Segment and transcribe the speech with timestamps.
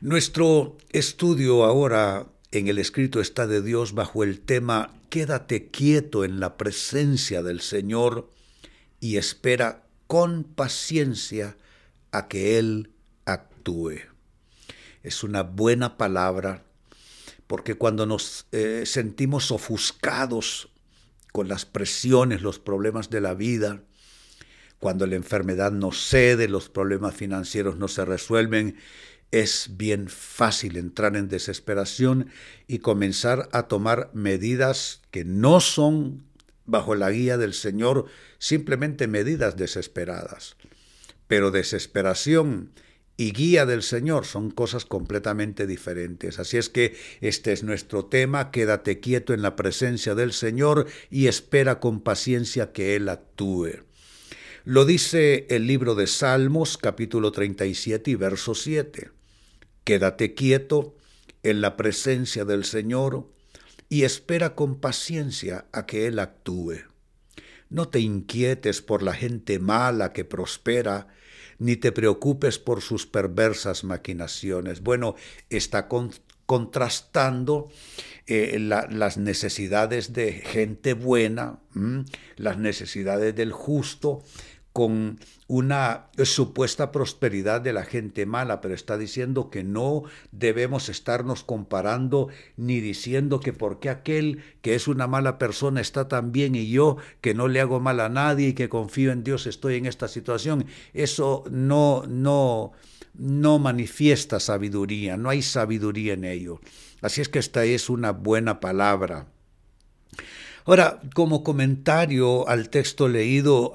[0.00, 6.38] Nuestro estudio ahora en el escrito está de Dios bajo el tema Quédate quieto en
[6.38, 8.30] la presencia del Señor
[9.00, 11.56] y espera con paciencia
[12.12, 12.90] a que Él
[13.24, 14.00] actúe.
[15.02, 16.64] Es una buena palabra
[17.46, 20.68] porque cuando nos eh, sentimos ofuscados
[21.32, 23.82] con las presiones, los problemas de la vida,
[24.78, 28.76] cuando la enfermedad nos cede, los problemas financieros no se resuelven,
[29.30, 32.30] es bien fácil entrar en desesperación
[32.68, 36.24] y comenzar a tomar medidas que no son
[36.64, 38.06] bajo la guía del Señor,
[38.38, 40.56] simplemente medidas desesperadas.
[41.26, 42.72] Pero desesperación
[43.16, 46.38] y guía del Señor son cosas completamente diferentes.
[46.38, 51.26] Así es que este es nuestro tema, quédate quieto en la presencia del Señor y
[51.26, 53.85] espera con paciencia que Él actúe.
[54.68, 59.12] Lo dice el libro de Salmos capítulo 37 y verso 7.
[59.84, 60.96] Quédate quieto
[61.44, 63.30] en la presencia del Señor
[63.88, 66.78] y espera con paciencia a que Él actúe.
[67.70, 71.06] No te inquietes por la gente mala que prospera,
[71.60, 74.80] ni te preocupes por sus perversas maquinaciones.
[74.80, 75.14] Bueno,
[75.48, 75.86] está
[76.46, 77.68] contrastando
[78.26, 81.60] eh, las necesidades de gente buena,
[82.34, 84.24] las necesidades del justo,
[84.76, 91.44] con una supuesta prosperidad de la gente mala, pero está diciendo que no debemos estarnos
[91.44, 96.68] comparando ni diciendo que porque aquel que es una mala persona está tan bien y
[96.68, 99.86] yo que no le hago mal a nadie y que confío en Dios estoy en
[99.86, 100.66] esta situación.
[100.92, 102.72] Eso no no
[103.14, 106.60] no manifiesta sabiduría, no hay sabiduría en ello.
[107.00, 109.26] Así es que esta es una buena palabra.
[110.68, 113.72] Ahora, como comentario al texto leído,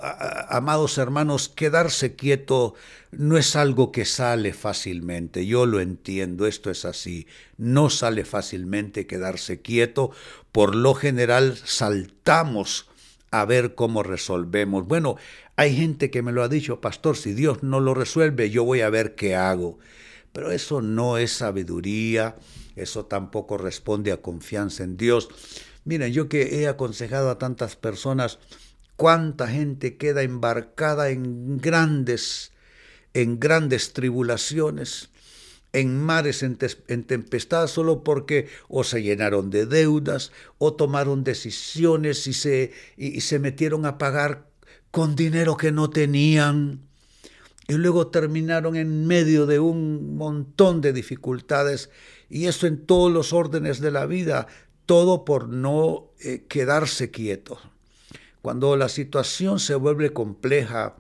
[0.50, 2.74] amados hermanos, quedarse quieto
[3.12, 9.08] no es algo que sale fácilmente, yo lo entiendo, esto es así, no sale fácilmente
[9.08, 10.12] quedarse quieto,
[10.52, 12.90] por lo general saltamos
[13.32, 14.86] a ver cómo resolvemos.
[14.86, 15.16] Bueno,
[15.56, 18.82] hay gente que me lo ha dicho, pastor, si Dios no lo resuelve, yo voy
[18.82, 19.80] a ver qué hago.
[20.34, 22.36] Pero eso no es sabiduría,
[22.76, 25.30] eso tampoco responde a confianza en Dios.
[25.84, 28.40] Miren, yo que he aconsejado a tantas personas,
[28.96, 32.52] cuánta gente queda embarcada en grandes,
[33.14, 35.10] en grandes tribulaciones,
[35.74, 36.58] en mares en,
[37.06, 43.40] tempestad, solo porque o se llenaron de deudas, o tomaron decisiones y se, y se
[43.40, 44.52] metieron a pagar
[44.92, 46.82] con dinero que no tenían.
[47.68, 51.90] Y luego terminaron en medio de un montón de dificultades,
[52.30, 54.48] y eso en todos los órdenes de la vida,
[54.92, 57.58] todo por no eh, quedarse quieto.
[58.42, 60.98] Cuando la situación se vuelve compleja,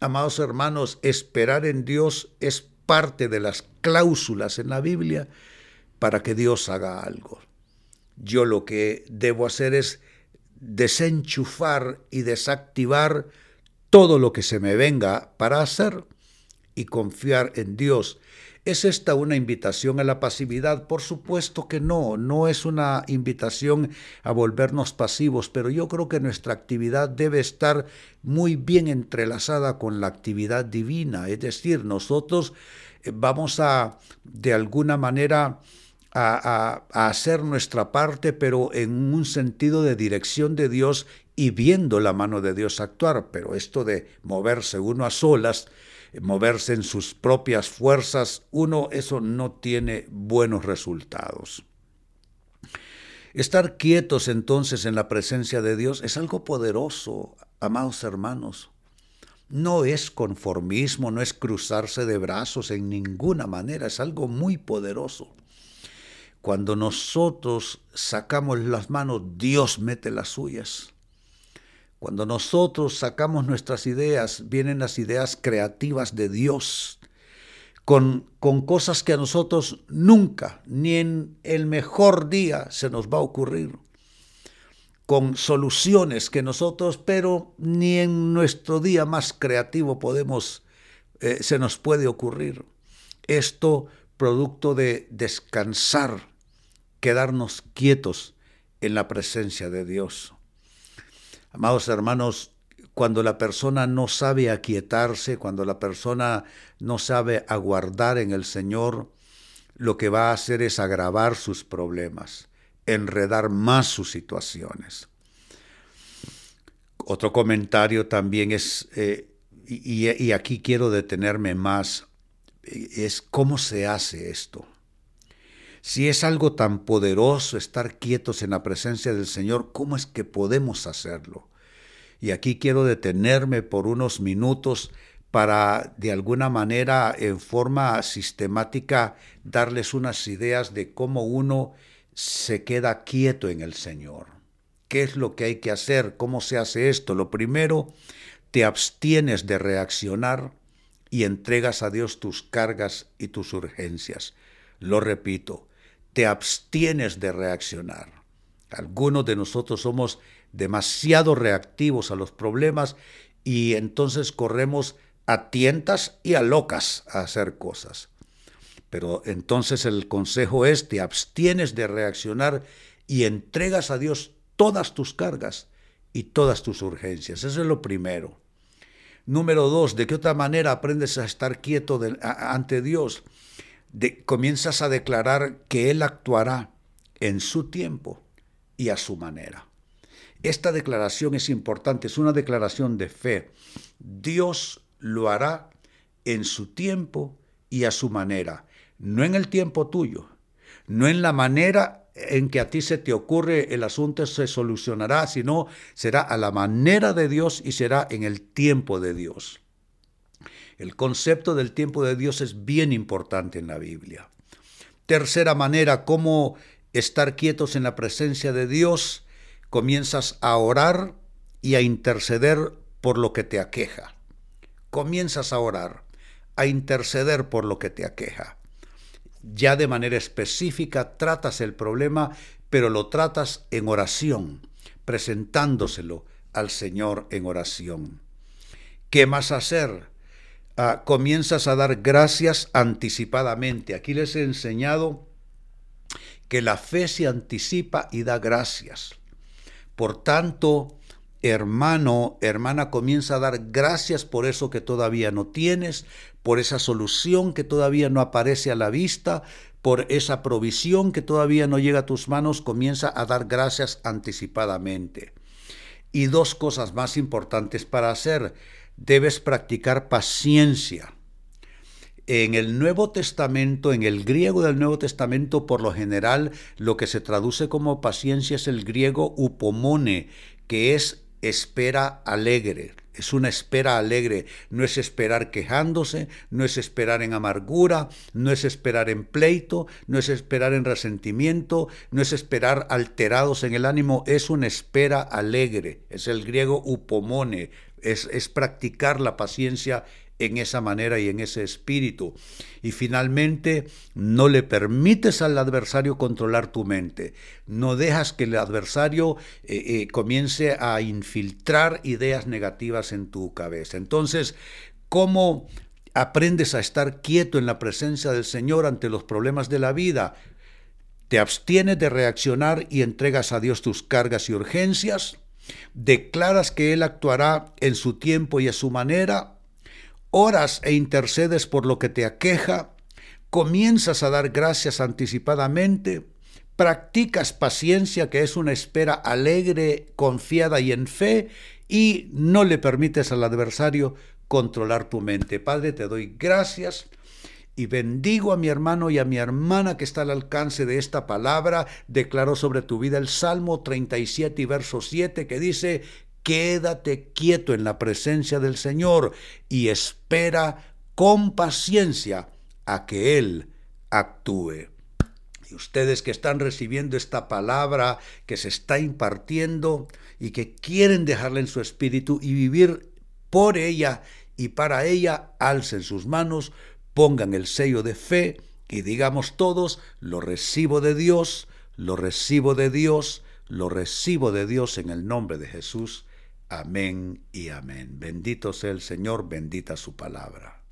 [0.00, 5.28] amados hermanos, esperar en Dios es parte de las cláusulas en la Biblia
[5.98, 7.38] para que Dios haga algo.
[8.16, 10.00] Yo lo que debo hacer es
[10.54, 13.26] desenchufar y desactivar
[13.90, 16.06] todo lo que se me venga para hacer
[16.74, 18.18] y confiar en Dios
[18.64, 20.86] ¿Es esta una invitación a la pasividad?
[20.86, 23.90] Por supuesto que no, no es una invitación
[24.22, 27.84] a volvernos pasivos, pero yo creo que nuestra actividad debe estar
[28.22, 32.54] muy bien entrelazada con la actividad divina, es decir, nosotros
[33.02, 35.60] eh, vamos a, de alguna manera,
[36.14, 42.00] a, a, hacer nuestra parte, pero en un sentido de dirección de Dios y viendo
[42.00, 43.26] la mano de Dios actuar.
[43.30, 45.66] Pero esto de moverse uno a solas,
[46.20, 51.64] moverse en sus propias fuerzas, uno eso no tiene buenos resultados.
[53.34, 58.70] Estar quietos entonces en la presencia de Dios es algo poderoso, amados hermanos.
[59.48, 65.34] No es conformismo, no es cruzarse de brazos en ninguna manera, es algo muy poderoso.
[66.40, 70.93] Cuando nosotros sacamos las manos, Dios mete las suyas.
[72.04, 76.98] Cuando nosotros sacamos nuestras ideas, vienen las ideas creativas de Dios,
[77.86, 83.16] con, con, cosas que a nosotros nunca, ni en el mejor día, se nos va
[83.16, 83.78] a ocurrir,
[85.06, 90.62] con soluciones que nosotros, pero ni en nuestro día más creativo podemos,
[91.20, 92.66] eh, se nos puede ocurrir.
[93.28, 93.86] Esto
[94.18, 96.28] producto de descansar,
[97.00, 98.34] quedarnos quietos
[98.82, 100.33] en la presencia de Dios.
[101.54, 102.50] Amados hermanos,
[102.94, 106.42] cuando la persona no sabe aquietarse, cuando la persona
[106.80, 109.08] no sabe aguardar en el Señor,
[109.76, 112.48] lo que va a hacer es agravar sus problemas,
[112.86, 115.08] enredar más sus situaciones.
[116.96, 119.28] Otro comentario también es, eh,
[119.64, 122.08] y, y aquí quiero detenerme más,
[122.64, 124.66] es cómo se hace esto.
[125.86, 130.24] Si es algo tan poderoso estar quietos en la presencia del Señor, ¿cómo es que
[130.24, 131.46] podemos hacerlo?
[132.22, 134.92] Y aquí quiero detenerme por unos minutos
[135.30, 141.74] para de alguna manera en forma sistemática darles unas ideas de cómo uno
[142.14, 144.28] se queda quieto en el Señor.
[144.88, 146.16] ¿Qué es lo que hay que hacer?
[146.16, 147.14] ¿Cómo se hace esto?
[147.14, 147.92] Lo primero,
[148.52, 150.50] te abstienes de reaccionar
[151.10, 154.32] y entregas a Dios tus cargas y tus urgencias.
[154.80, 155.68] Lo repito,
[156.14, 158.22] te abstienes de reaccionar.
[158.70, 160.20] Algunos de nosotros somos
[160.52, 162.96] demasiado reactivos a los problemas
[163.42, 164.96] y entonces corremos
[165.26, 168.08] a tientas y a locas a hacer cosas.
[168.90, 172.62] Pero entonces el consejo es, te abstienes de reaccionar
[173.06, 175.66] y entregas a Dios todas tus cargas
[176.12, 177.42] y todas tus urgencias.
[177.42, 178.38] Eso es lo primero.
[179.26, 183.24] Número dos, ¿de qué otra manera aprendes a estar quieto ante Dios?
[184.24, 186.70] Comienzas a declarar que Él actuará
[187.20, 188.22] en su tiempo
[188.76, 189.68] y a su manera.
[190.42, 193.50] Esta declaración es importante, es una declaración de fe.
[193.98, 195.70] Dios lo hará
[196.24, 197.38] en su tiempo
[197.70, 198.66] y a su manera,
[198.98, 200.28] no en el tiempo tuyo,
[200.86, 205.26] no en la manera en que a ti se te ocurre el asunto se solucionará,
[205.26, 209.63] sino será a la manera de Dios y será en el tiempo de Dios.
[210.78, 214.28] El concepto del tiempo de Dios es bien importante en la Biblia.
[215.06, 216.56] Tercera manera, cómo
[216.92, 219.24] estar quietos en la presencia de Dios,
[219.70, 221.14] comienzas a orar
[221.60, 224.14] y a interceder por lo que te aqueja.
[224.90, 226.04] Comienzas a orar,
[226.56, 228.56] a interceder por lo que te aqueja.
[229.42, 232.30] Ya de manera específica tratas el problema,
[232.70, 234.66] pero lo tratas en oración,
[235.04, 238.20] presentándoselo al Señor en oración.
[239.10, 240.13] ¿Qué más hacer?
[240.76, 243.94] Ah, comienzas a dar gracias anticipadamente.
[243.94, 245.28] Aquí les he enseñado
[246.48, 249.14] que la fe se anticipa y da gracias.
[249.94, 250.98] Por tanto,
[251.42, 256.06] hermano, hermana, comienza a dar gracias por eso que todavía no tienes,
[256.42, 259.44] por esa solución que todavía no aparece a la vista,
[259.80, 265.34] por esa provisión que todavía no llega a tus manos, comienza a dar gracias anticipadamente.
[266.10, 268.54] Y dos cosas más importantes para hacer
[268.96, 271.14] debes practicar paciencia.
[272.26, 277.06] En el Nuevo Testamento, en el griego del Nuevo Testamento, por lo general, lo que
[277.06, 280.28] se traduce como paciencia es el griego upomone,
[280.66, 282.94] que es espera alegre.
[283.14, 288.64] Es una espera alegre, no es esperar quejándose, no es esperar en amargura, no es
[288.64, 294.24] esperar en pleito, no es esperar en resentimiento, no es esperar alterados en el ánimo,
[294.26, 296.00] es una espera alegre.
[296.10, 297.70] Es el griego upomone,
[298.04, 300.04] es, practicar la paciencia
[300.38, 302.34] en esa manera y en ese espíritu.
[302.82, 307.34] Y finalmente, no le permites al adversario controlar tu mente.
[307.66, 313.96] No dejas que el adversario eh, eh, comience a infiltrar ideas negativas en tu cabeza.
[313.96, 314.54] Entonces,
[315.08, 315.68] ¿cómo
[316.14, 320.34] aprendes a estar quieto en la presencia del Señor ante los problemas de la vida?
[321.28, 325.38] Te abstienes de reaccionar y entregas a Dios tus cargas y urgencias
[325.94, 329.58] declaras que Él actuará en su tiempo y a su manera,
[330.30, 332.90] oras e intercedes por lo que te aqueja,
[333.50, 336.26] comienzas a dar gracias anticipadamente,
[336.76, 341.48] practicas paciencia, que es una espera alegre, confiada y en fe,
[341.86, 344.14] y no le permites al adversario
[344.48, 345.60] controlar tu mente.
[345.60, 347.06] Padre, te doy gracias
[347.76, 351.26] y bendigo a mi hermano y a mi hermana que está al alcance de esta
[351.26, 351.86] palabra.
[352.06, 356.02] Declaro sobre tu vida el Salmo 37 y verso 7 que dice,
[356.42, 359.32] quédate quieto en la presencia del Señor
[359.68, 362.48] y espera con paciencia
[362.86, 363.68] a que Él
[364.10, 364.88] actúe.
[365.68, 370.06] Y ustedes que están recibiendo esta palabra que se está impartiendo
[370.38, 373.10] y que quieren dejarla en su espíritu y vivir
[373.50, 374.22] por ella
[374.56, 376.72] y para ella, alcen sus manos
[377.14, 382.90] pongan el sello de fe y digamos todos, lo recibo de Dios, lo recibo de
[382.90, 386.26] Dios, lo recibo de Dios en el nombre de Jesús.
[386.68, 388.18] Amén y amén.
[388.18, 390.82] Bendito sea el Señor, bendita su palabra.